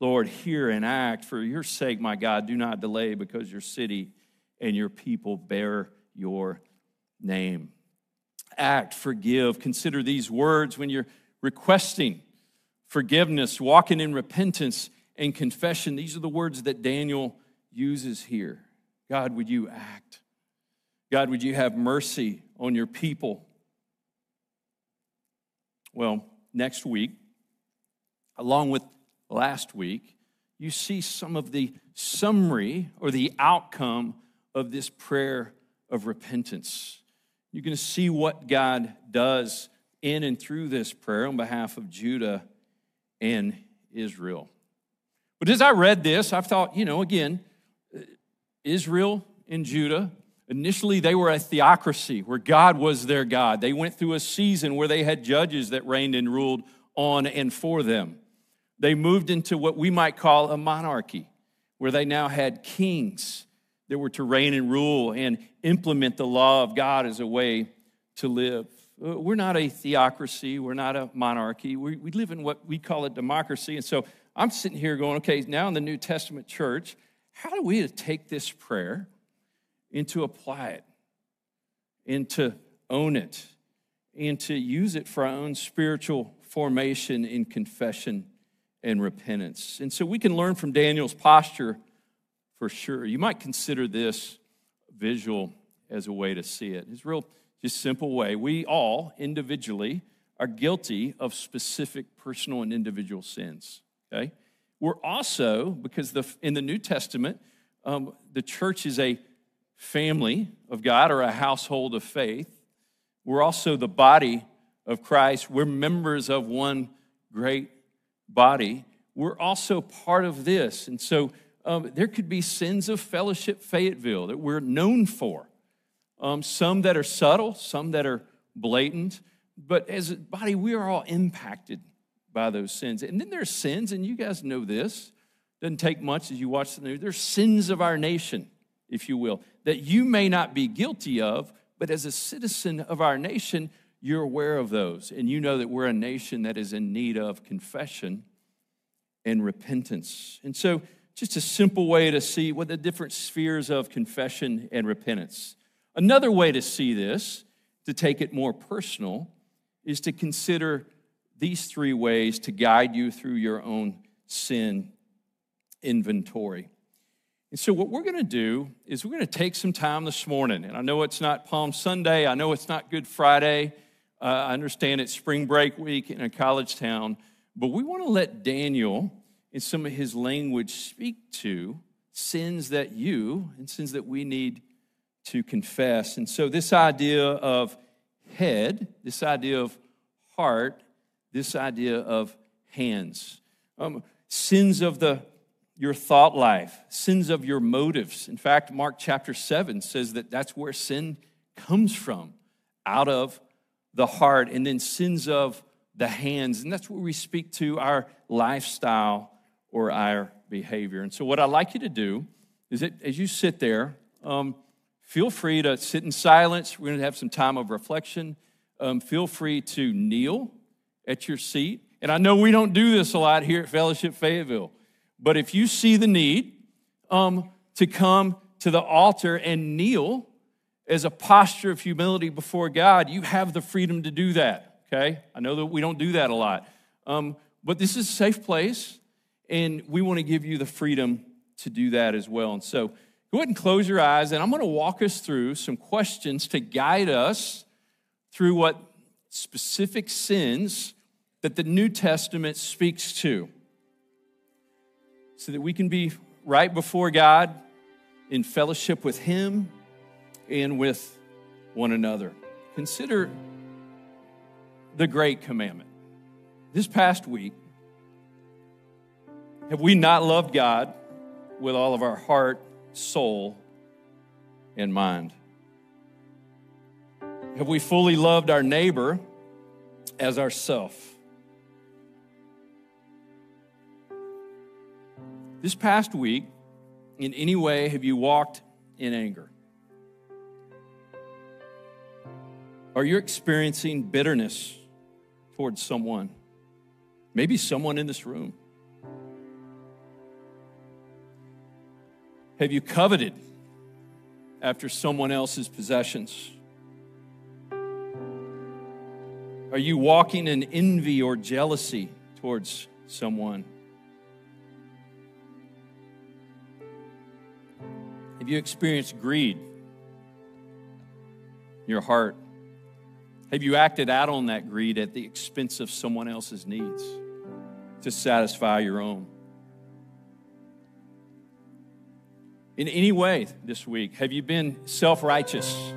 [0.00, 1.26] Lord, hear and act.
[1.26, 4.12] For your sake, my God, do not delay because your city
[4.60, 6.62] and your people bear your
[7.20, 7.68] name.
[8.56, 9.58] Act, forgive.
[9.58, 11.06] Consider these words when you're
[11.42, 12.22] requesting
[12.88, 15.96] forgiveness, walking in repentance and confession.
[15.96, 17.36] These are the words that Daniel
[17.70, 18.64] uses here.
[19.10, 20.20] God, would you act?
[21.12, 23.45] God, would you have mercy on your people?
[25.96, 27.12] Well, next week,
[28.36, 28.82] along with
[29.30, 30.18] last week,
[30.58, 34.14] you see some of the summary or the outcome
[34.54, 35.54] of this prayer
[35.88, 37.00] of repentance.
[37.50, 39.70] You're going to see what God does
[40.02, 42.44] in and through this prayer on behalf of Judah
[43.22, 43.56] and
[43.90, 44.50] Israel.
[45.38, 47.42] But as I read this, I thought, you know, again,
[47.96, 48.00] uh,
[48.64, 50.10] Israel and Judah,
[50.48, 53.60] initially they were a theocracy where God was their God.
[53.60, 56.62] They went through a season where they had judges that reigned and ruled
[56.94, 58.18] on and for them.
[58.78, 61.28] They moved into what we might call a monarchy,
[61.78, 63.46] where they now had kings
[63.88, 67.68] that were to reign and rule and implement the law of God as a way
[68.16, 68.66] to live.
[69.02, 71.76] Uh, We're not a theocracy, we're not a monarchy.
[71.76, 73.76] We, we live in what we call a democracy.
[73.76, 74.04] And so
[74.34, 76.96] I'm sitting here going, okay, now in the New Testament church,
[77.32, 79.08] how do we take this prayer
[79.96, 80.84] and to apply it
[82.04, 82.54] and to
[82.90, 83.46] own it
[84.18, 88.26] and to use it for our own spiritual formation in confession
[88.82, 89.80] and repentance?
[89.80, 91.78] And so we can learn from Daniel's posture
[92.58, 93.06] for sure.
[93.06, 94.38] You might consider this
[94.96, 95.54] visual
[95.88, 96.86] as a way to see it.
[96.90, 97.26] It's real,
[97.62, 98.36] just simple way.
[98.36, 100.02] We all individually
[100.38, 103.80] are guilty of specific personal and individual sins.
[104.12, 104.32] Okay,
[104.78, 107.40] we're also because the in the New Testament,
[107.84, 109.18] um, the church is a
[109.76, 112.48] family of God or a household of faith.
[113.24, 114.44] We're also the body
[114.86, 115.50] of Christ.
[115.50, 116.90] We're members of one
[117.32, 117.70] great
[118.28, 118.84] body.
[119.14, 121.32] We're also part of this, and so
[121.64, 125.48] um, there could be sins of fellowship Fayetteville that we're known for.
[126.20, 128.22] Um, some that are subtle, some that are
[128.54, 129.20] blatant.
[129.58, 131.80] But as a body, we are all impacted
[132.32, 133.02] by those sins.
[133.02, 135.10] And then there's sins, and you guys know this.
[135.60, 137.00] Doesn't take much as you watch the news.
[137.00, 138.48] There's sins of our nation,
[138.88, 143.00] if you will, that you may not be guilty of, but as a citizen of
[143.00, 143.68] our nation,
[144.00, 145.10] you're aware of those.
[145.10, 148.22] And you know that we're a nation that is in need of confession
[149.24, 150.38] and repentance.
[150.44, 150.82] And so
[151.16, 155.56] just a simple way to see what the different spheres of confession and repentance.
[155.96, 157.44] Another way to see this,
[157.86, 159.28] to take it more personal,
[159.84, 160.86] is to consider
[161.38, 164.92] these three ways to guide you through your own sin
[165.82, 166.70] inventory.
[167.56, 170.26] And so, what we're going to do is we're going to take some time this
[170.26, 170.62] morning.
[170.62, 173.72] And I know it's not Palm Sunday, I know it's not Good Friday,
[174.20, 177.16] uh, I understand it's spring break week in a college town,
[177.56, 179.10] but we want to let Daniel,
[179.52, 181.80] in some of his language, speak to
[182.12, 184.60] sins that you and sins that we need
[185.24, 186.18] to confess.
[186.18, 187.74] And so, this idea of
[188.34, 189.78] head, this idea of
[190.36, 190.82] heart,
[191.32, 192.36] this idea of
[192.68, 193.40] hands,
[193.78, 195.22] um, sins of the
[195.76, 198.28] your thought life, sins of your motives.
[198.28, 201.18] In fact, Mark chapter 7 says that that's where sin
[201.54, 202.34] comes from,
[202.84, 203.40] out of
[203.94, 205.62] the heart, and then sins of
[205.94, 206.62] the hands.
[206.62, 209.30] And that's where we speak to our lifestyle
[209.70, 211.02] or our behavior.
[211.02, 212.26] And so, what I'd like you to do
[212.70, 214.54] is that as you sit there, um,
[215.02, 216.78] feel free to sit in silence.
[216.78, 218.36] We're going to have some time of reflection.
[218.80, 220.52] Um, feel free to kneel
[221.06, 221.82] at your seat.
[222.02, 224.72] And I know we don't do this a lot here at Fellowship Fayetteville.
[225.18, 226.52] But if you see the need
[227.10, 230.26] um, to come to the altar and kneel
[230.86, 235.20] as a posture of humility before God, you have the freedom to do that, okay?
[235.34, 236.68] I know that we don't do that a lot.
[237.06, 238.98] Um, but this is a safe place,
[239.48, 241.24] and we want to give you the freedom
[241.58, 242.52] to do that as well.
[242.52, 242.88] And so
[243.32, 246.46] go ahead and close your eyes, and I'm going to walk us through some questions
[246.48, 247.64] to guide us
[248.32, 248.80] through what
[249.28, 250.94] specific sins
[251.42, 253.48] that the New Testament speaks to
[255.36, 256.12] so that we can be
[256.44, 257.54] right before God
[258.30, 259.68] in fellowship with Him
[260.48, 261.18] and with
[261.74, 262.32] one another.
[262.74, 263.30] Consider
[264.96, 265.88] the great commandment.
[266.72, 267.52] This past week,
[269.70, 270.94] have we not loved God
[271.60, 272.62] with all of our heart,
[272.92, 273.56] soul,
[274.76, 275.32] and mind?
[277.56, 279.18] Have we fully loved our neighbor
[280.18, 281.15] as ourself?
[285.66, 286.44] This past week,
[287.18, 288.62] in any way, have you walked
[288.98, 289.50] in anger?
[292.94, 294.78] Are you experiencing bitterness
[295.56, 296.30] towards someone?
[297.34, 298.52] Maybe someone in this room.
[302.60, 303.34] Have you coveted
[304.62, 306.48] after someone else's possessions?
[309.72, 312.08] Are you walking in envy or jealousy
[312.40, 313.64] towards someone?
[318.46, 319.64] Have you experienced greed in
[321.88, 322.36] your heart?
[323.50, 327.02] Have you acted out on that greed at the expense of someone else's needs
[328.02, 329.26] to satisfy your own?
[332.76, 335.92] In any way this week, have you been self righteous?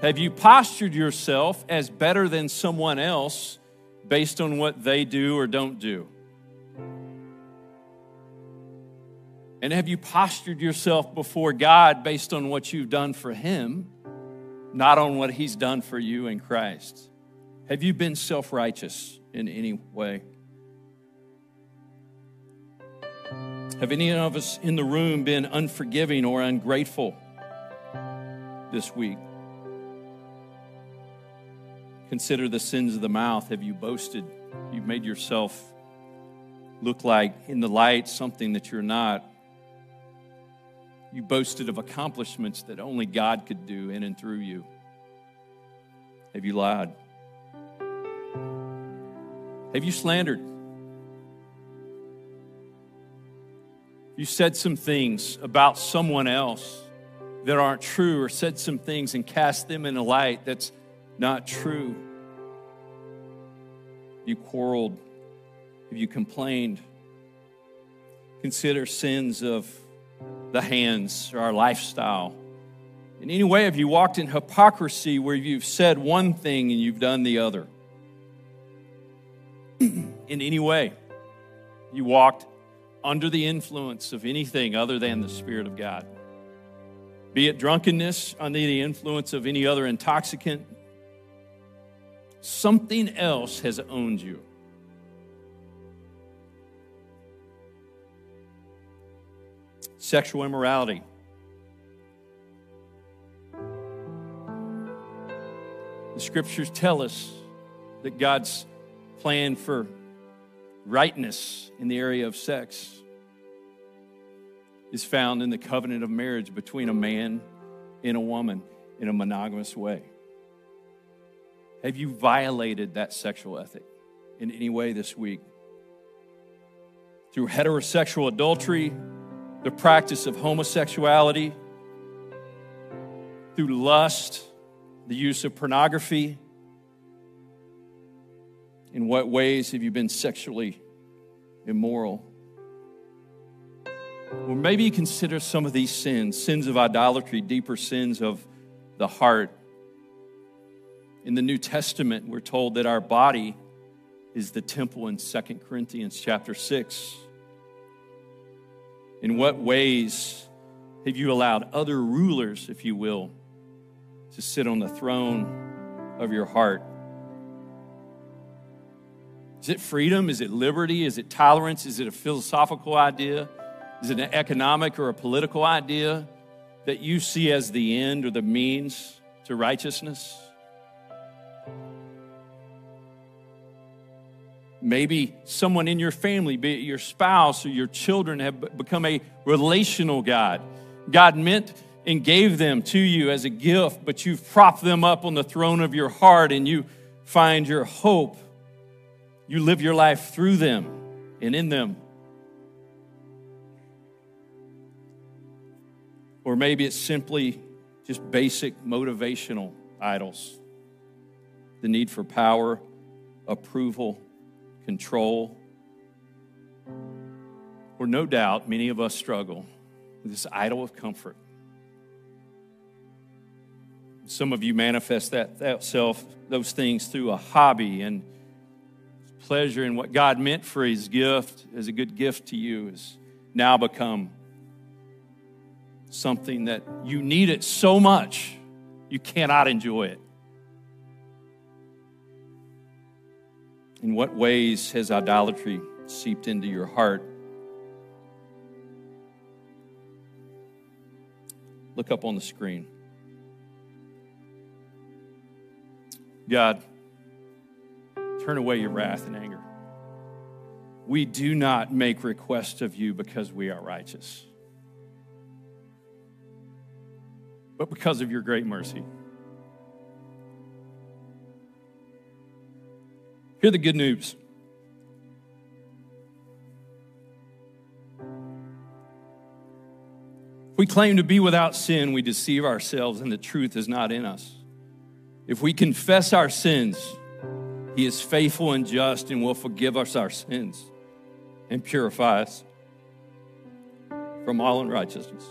[0.00, 3.58] Have you postured yourself as better than someone else
[4.06, 6.06] based on what they do or don't do?
[9.60, 13.88] And have you postured yourself before God based on what you've done for Him,
[14.72, 17.10] not on what He's done for you in Christ?
[17.68, 20.22] Have you been self righteous in any way?
[23.80, 27.16] Have any of us in the room been unforgiving or ungrateful
[28.72, 29.18] this week?
[32.08, 33.48] Consider the sins of the mouth.
[33.50, 34.24] Have you boasted?
[34.72, 35.62] You've made yourself
[36.80, 39.27] look like in the light something that you're not.
[41.12, 44.64] You boasted of accomplishments that only God could do in and through you.
[46.34, 46.92] Have you lied?
[49.74, 50.40] Have you slandered?
[54.16, 56.82] You said some things about someone else
[57.44, 60.72] that aren't true, or said some things and cast them in a light that's
[61.18, 61.94] not true.
[64.26, 64.98] You quarreled.
[65.88, 66.80] Have you complained?
[68.42, 69.66] Consider sins of
[70.52, 72.34] the hands or our lifestyle.
[73.20, 77.00] In any way, have you walked in hypocrisy where you've said one thing and you've
[77.00, 77.66] done the other?
[79.80, 80.92] in any way,
[81.92, 82.46] you walked
[83.02, 86.06] under the influence of anything other than the Spirit of God.
[87.34, 90.66] Be it drunkenness, under the influence of any other intoxicant,
[92.40, 94.40] something else has owned you.
[100.08, 101.02] Sexual immorality.
[106.14, 107.30] The scriptures tell us
[108.02, 108.64] that God's
[109.20, 109.86] plan for
[110.86, 113.02] rightness in the area of sex
[114.92, 117.42] is found in the covenant of marriage between a man
[118.02, 118.62] and a woman
[118.98, 120.04] in a monogamous way.
[121.84, 123.84] Have you violated that sexual ethic
[124.40, 125.40] in any way this week?
[127.34, 128.90] Through heterosexual adultery,
[129.62, 131.52] the practice of homosexuality,
[133.56, 134.44] through lust,
[135.08, 136.38] the use of pornography?
[138.92, 140.80] In what ways have you been sexually
[141.66, 142.24] immoral?
[144.46, 148.46] Or maybe you consider some of these sins sins of idolatry, deeper sins of
[148.96, 149.50] the heart.
[151.24, 153.56] In the New Testament, we're told that our body
[154.34, 157.16] is the temple in 2 Corinthians chapter 6.
[159.20, 160.48] In what ways
[161.06, 163.30] have you allowed other rulers, if you will,
[164.34, 166.82] to sit on the throne of your heart?
[169.60, 170.30] Is it freedom?
[170.30, 171.04] Is it liberty?
[171.04, 171.84] Is it tolerance?
[171.84, 173.48] Is it a philosophical idea?
[174.02, 176.28] Is it an economic or a political idea
[176.86, 180.38] that you see as the end or the means to righteousness?
[184.80, 189.20] Maybe someone in your family, be it your spouse or your children, have become a
[189.44, 190.60] relational God.
[191.10, 191.72] God meant
[192.06, 195.44] and gave them to you as a gift, but you've propped them up on the
[195.44, 196.84] throne of your heart and you
[197.24, 198.36] find your hope.
[199.46, 200.86] You live your life through them
[201.40, 201.96] and in them.
[206.44, 207.60] Or maybe it's simply
[208.06, 210.58] just basic motivational idols
[211.80, 212.80] the need for power,
[213.46, 214.18] approval,
[214.88, 215.54] control.
[217.98, 219.66] Or no doubt, many of us struggle
[220.22, 221.36] with this idol of comfort.
[224.24, 228.22] Some of you manifest that, that self, those things through a hobby and
[229.40, 233.18] pleasure in what God meant for his gift as a good gift to you has
[233.52, 234.30] now become
[236.08, 238.56] something that you need it so much
[239.10, 240.20] you cannot enjoy it.
[244.02, 247.22] In what ways has idolatry seeped into your heart?
[251.96, 252.86] Look up on the screen.
[256.48, 256.82] God,
[258.44, 259.60] turn away your wrath and anger.
[261.06, 264.44] We do not make request of you because we are righteous.
[267.78, 269.04] but because of your great mercy.
[273.60, 274.36] Hear the good news.
[280.72, 284.12] If we claim to be without sin, we deceive ourselves and the truth is not
[284.12, 284.54] in us.
[285.48, 286.98] If we confess our sins,
[287.96, 290.84] He is faithful and just and will forgive us our sins
[291.68, 292.62] and purify us
[294.44, 295.44] from all unrighteousness.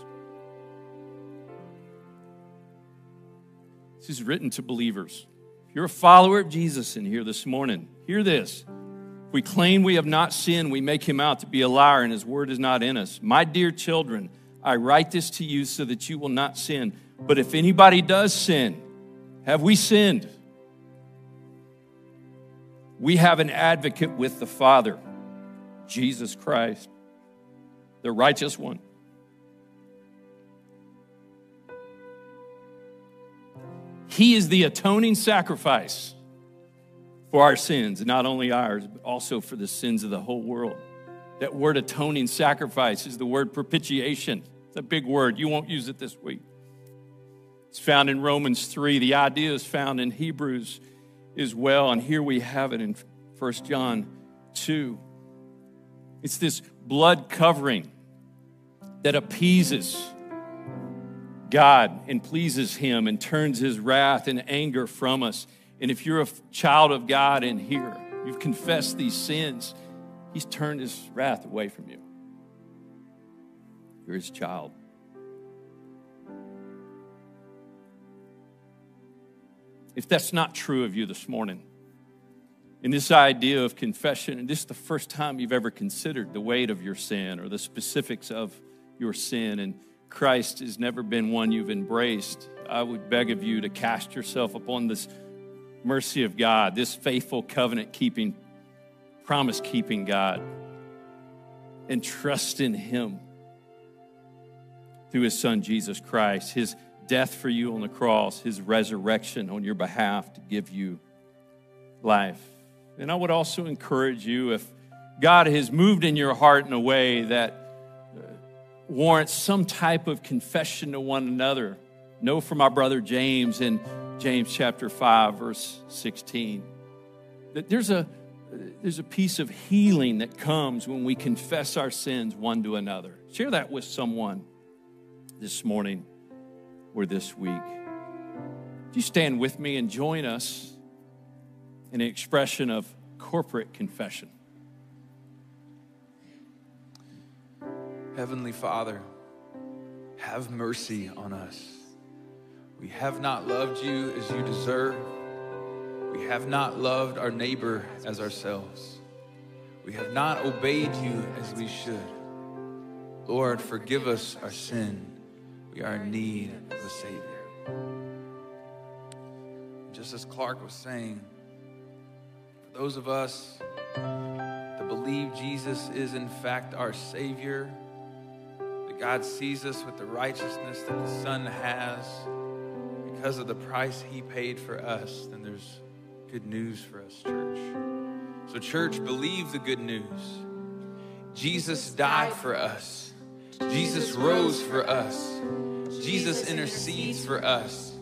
[3.98, 5.26] This is written to believers.
[5.68, 8.64] If you're a follower of Jesus in here this morning, hear this.
[9.28, 12.02] If we claim we have not sinned, we make him out to be a liar,
[12.02, 13.20] and his word is not in us.
[13.22, 14.30] My dear children,
[14.64, 16.94] I write this to you so that you will not sin.
[17.20, 18.80] But if anybody does sin,
[19.44, 20.26] have we sinned?
[22.98, 24.98] We have an advocate with the Father,
[25.86, 26.88] Jesus Christ,
[28.00, 28.78] the righteous one.
[34.08, 36.14] He is the atoning sacrifice
[37.30, 40.76] for our sins, not only ours, but also for the sins of the whole world.
[41.40, 44.42] That word atoning sacrifice is the word propitiation.
[44.68, 45.38] It's a big word.
[45.38, 46.40] You won't use it this week.
[47.68, 48.98] It's found in Romans 3.
[48.98, 50.80] The idea is found in Hebrews
[51.36, 51.92] as well.
[51.92, 52.96] And here we have it in
[53.38, 54.06] 1 John
[54.54, 54.98] 2.
[56.22, 57.92] It's this blood covering
[59.02, 60.02] that appeases
[61.50, 65.46] God and pleases Him and turns His wrath and anger from us.
[65.80, 67.96] And if you're a child of God in here,
[68.26, 69.74] you've confessed these sins,
[70.32, 72.00] He's turned His wrath away from you.
[74.06, 74.72] You're His child.
[79.94, 81.62] If that's not true of you this morning,
[82.82, 86.40] in this idea of confession, and this is the first time you've ever considered the
[86.40, 88.52] weight of your sin or the specifics of
[88.98, 89.74] your sin, and
[90.08, 94.54] Christ has never been one you've embraced, I would beg of you to cast yourself
[94.54, 95.08] upon this
[95.84, 98.34] mercy of God, this faithful covenant keeping,
[99.24, 100.42] promise keeping God,
[101.88, 103.20] and trust in Him
[105.10, 109.64] through His Son, Jesus Christ, His death for you on the cross, His resurrection on
[109.64, 110.98] your behalf to give you
[112.02, 112.40] life.
[112.98, 114.66] And I would also encourage you if
[115.20, 117.67] God has moved in your heart in a way that
[118.88, 121.78] warrants some type of confession to one another.
[122.20, 123.80] Know from our brother James in
[124.18, 126.62] James chapter 5, verse 16,
[127.54, 128.08] that there's a,
[128.82, 133.14] there's a piece of healing that comes when we confess our sins one to another.
[133.32, 134.44] Share that with someone
[135.38, 136.04] this morning
[136.94, 137.52] or this week.
[137.52, 140.72] Would you stand with me and join us
[141.92, 142.86] in an expression of
[143.18, 144.30] corporate confession?
[148.18, 149.00] Heavenly Father,
[150.16, 151.64] have mercy on us.
[152.80, 154.96] We have not loved you as you deserve.
[156.10, 158.98] We have not loved our neighbor as ourselves.
[159.84, 162.10] We have not obeyed you as we should.
[163.28, 165.20] Lord, forgive us our sin.
[165.72, 167.22] We are in need of a Savior.
[169.92, 171.20] Just as Clark was saying,
[172.64, 173.60] for those of us
[173.94, 177.72] that believe Jesus is in fact our Savior,
[178.98, 182.04] that God sees us with the righteousness that the Son has
[183.12, 185.80] because of the price He paid for us, then there's
[186.30, 187.58] good news for us, church.
[188.52, 190.04] So, church, believe the good news.
[191.34, 193.12] Jesus died for us,
[193.70, 195.40] Jesus rose for us,
[196.02, 197.94] Jesus intercedes for us.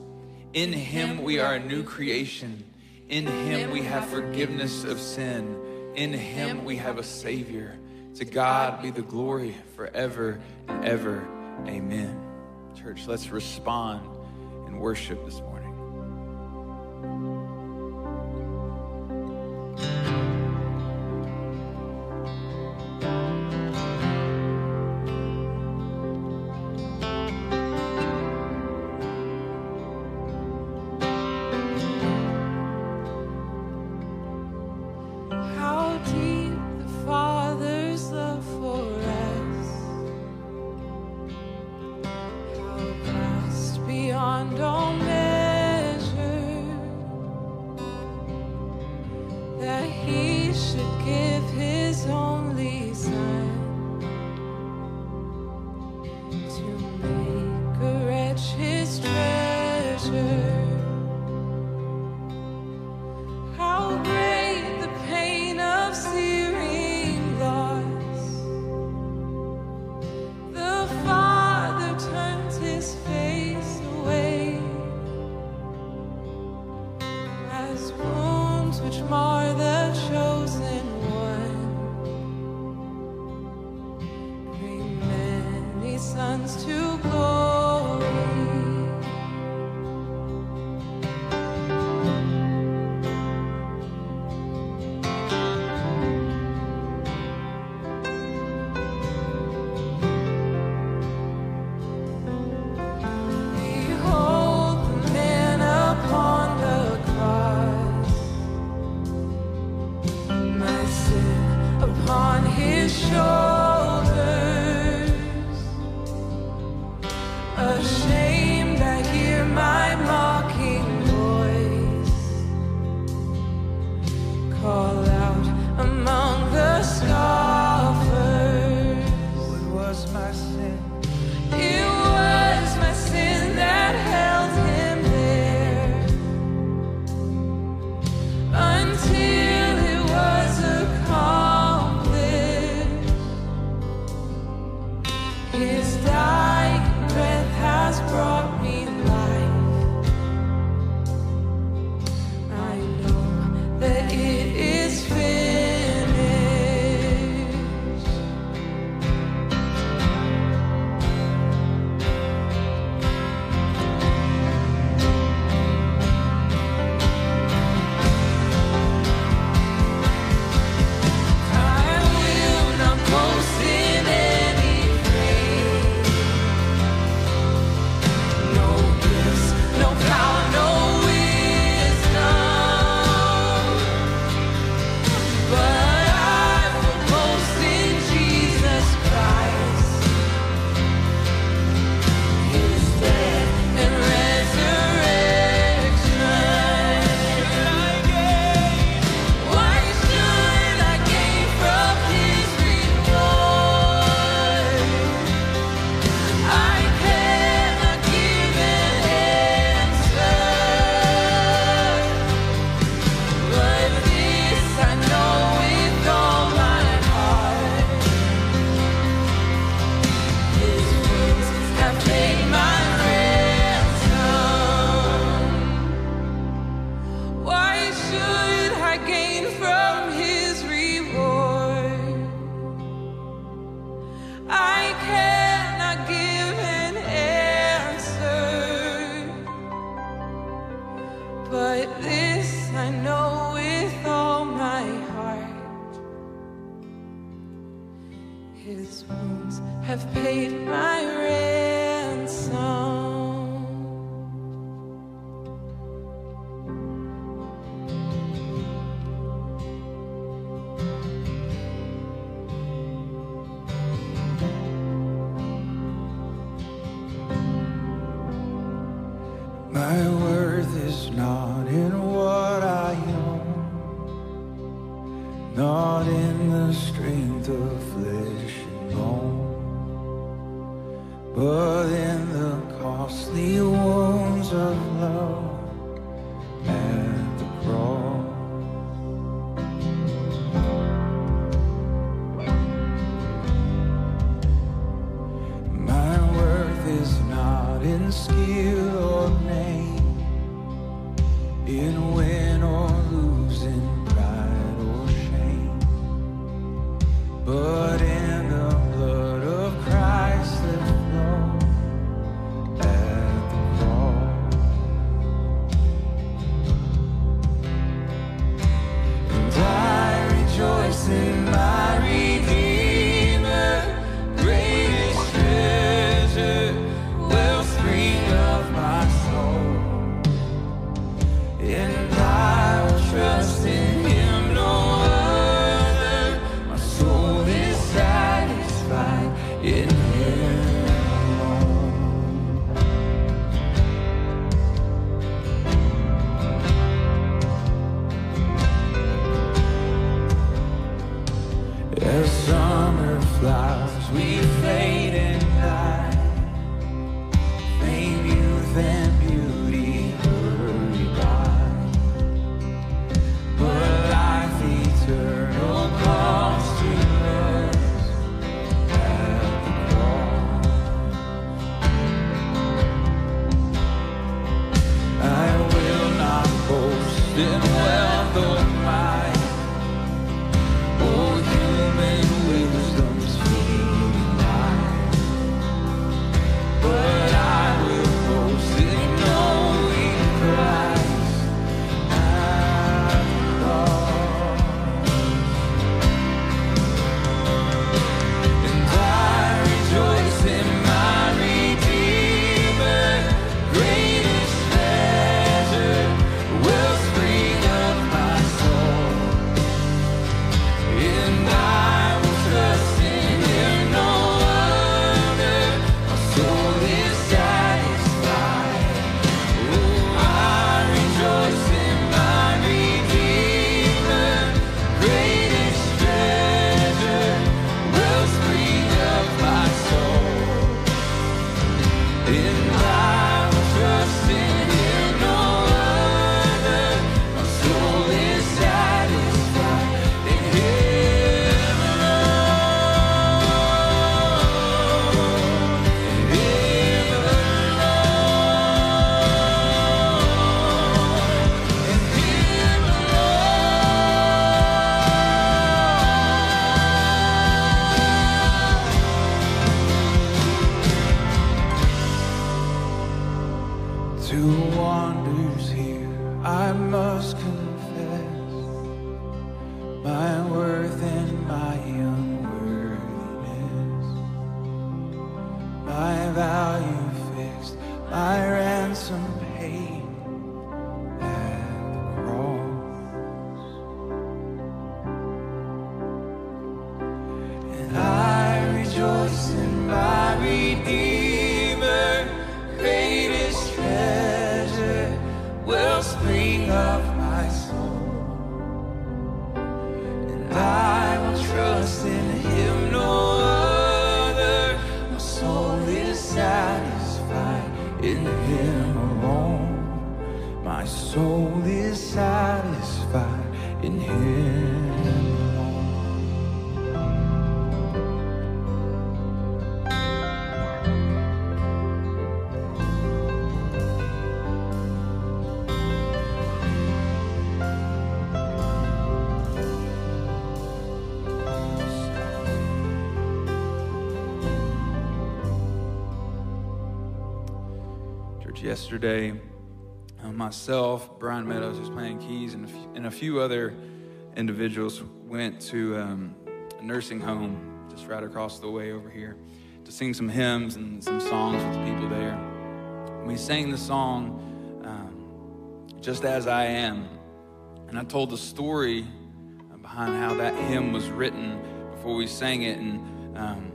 [0.53, 2.65] In Him, we are a new creation.
[3.09, 5.93] In Him, we have forgiveness of sin.
[5.95, 7.79] In Him, we have a Savior.
[8.17, 11.29] To God be the glory forever and ever.
[11.67, 12.19] Amen.
[12.75, 14.09] Church, let's respond
[14.67, 15.56] in worship this morning.
[538.67, 539.33] Yesterday,
[540.25, 543.73] uh, myself, Brian Meadows, who's playing keys, and a few, and a few other
[544.37, 546.35] individuals went to um,
[546.77, 549.37] a nursing home just right across the way over here
[549.85, 552.37] to sing some hymns and some songs with the people there.
[553.25, 557.09] We sang the song, um, Just As I Am.
[557.87, 559.07] And I told the story
[559.81, 561.61] behind how that hymn was written
[561.93, 562.79] before we sang it.
[562.79, 563.71] And, um,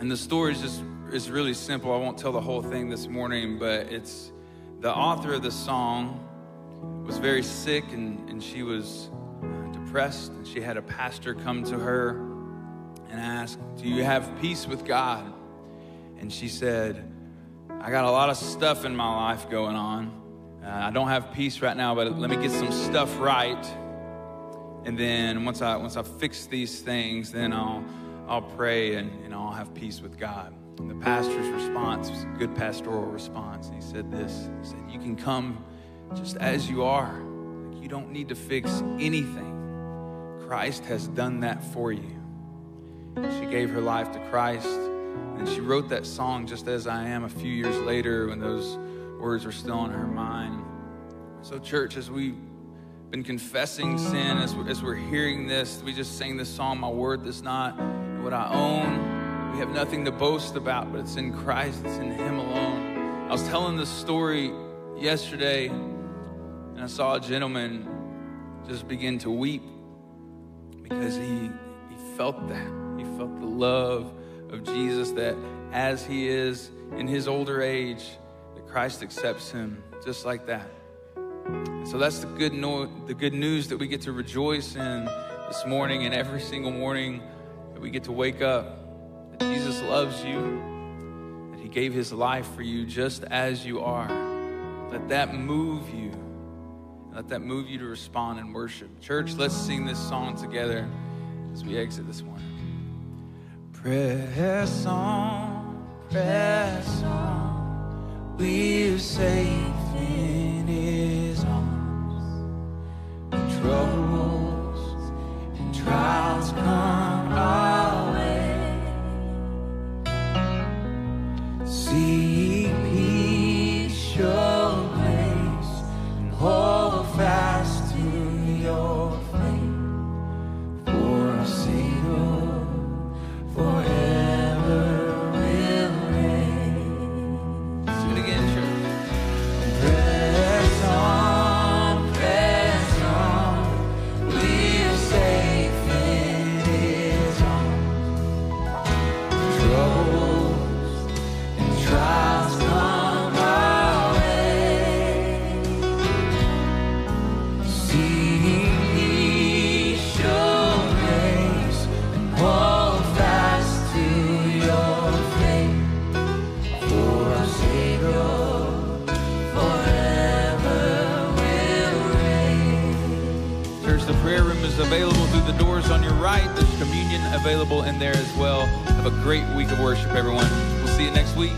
[0.00, 0.82] and the story is just
[1.12, 1.92] is really simple.
[1.92, 4.32] I won't tell the whole thing this morning, but it's
[4.80, 6.22] the author of the song
[7.06, 9.08] was very sick and, and she was
[9.72, 10.32] depressed.
[10.32, 12.20] And she had a pastor come to her
[13.08, 15.32] and ask, Do you have peace with God?
[16.18, 17.12] And she said,
[17.80, 20.22] I got a lot of stuff in my life going on.
[20.64, 23.64] Uh, I don't have peace right now, but let me get some stuff right.
[24.84, 27.84] And then once I once I fix these things, then I'll
[28.26, 30.52] I'll pray and, and I'll have peace with God.
[30.78, 33.70] And the pastor's response was a good pastoral response.
[33.74, 34.50] He said this.
[34.62, 35.64] He said, You can come
[36.14, 37.22] just as you are.
[37.80, 40.42] You don't need to fix anything.
[40.46, 42.16] Christ has done that for you.
[43.38, 44.68] She gave her life to Christ.
[45.38, 48.76] And she wrote that song just as I am a few years later when those
[49.18, 50.64] words were still on her mind.
[51.42, 52.36] So, church, as we've
[53.10, 57.24] been confessing sin, as, as we're hearing this, we just sang this song, My Word
[57.24, 57.78] Does Not
[58.22, 59.25] What I Own.
[59.56, 63.26] We have nothing to boast about, but it's in Christ, it's in Him alone.
[63.26, 64.52] I was telling this story
[64.98, 67.88] yesterday, and I saw a gentleman
[68.68, 69.62] just begin to weep
[70.82, 71.48] because he,
[71.88, 72.70] he felt that.
[72.98, 74.12] He felt the love
[74.50, 75.34] of Jesus that
[75.72, 78.04] as he is in his older age,
[78.56, 80.68] that Christ accepts him just like that.
[81.16, 85.06] And so that's the good, no- the good news that we get to rejoice in
[85.48, 87.22] this morning and every single morning
[87.72, 88.82] that we get to wake up.
[89.76, 94.08] Jesus loves you, that he gave his life for you just as you are.
[94.90, 96.12] Let that move you.
[97.12, 98.88] Let that move you to respond and worship.
[99.02, 100.88] Church, let's sing this song together
[101.52, 102.42] as we exit this morning.
[103.74, 108.36] Press on, press on.
[108.38, 109.85] We're safe
[177.46, 178.66] available in there as well.
[178.96, 180.50] Have a great week of worship, everyone.
[180.82, 181.52] We'll see you next week.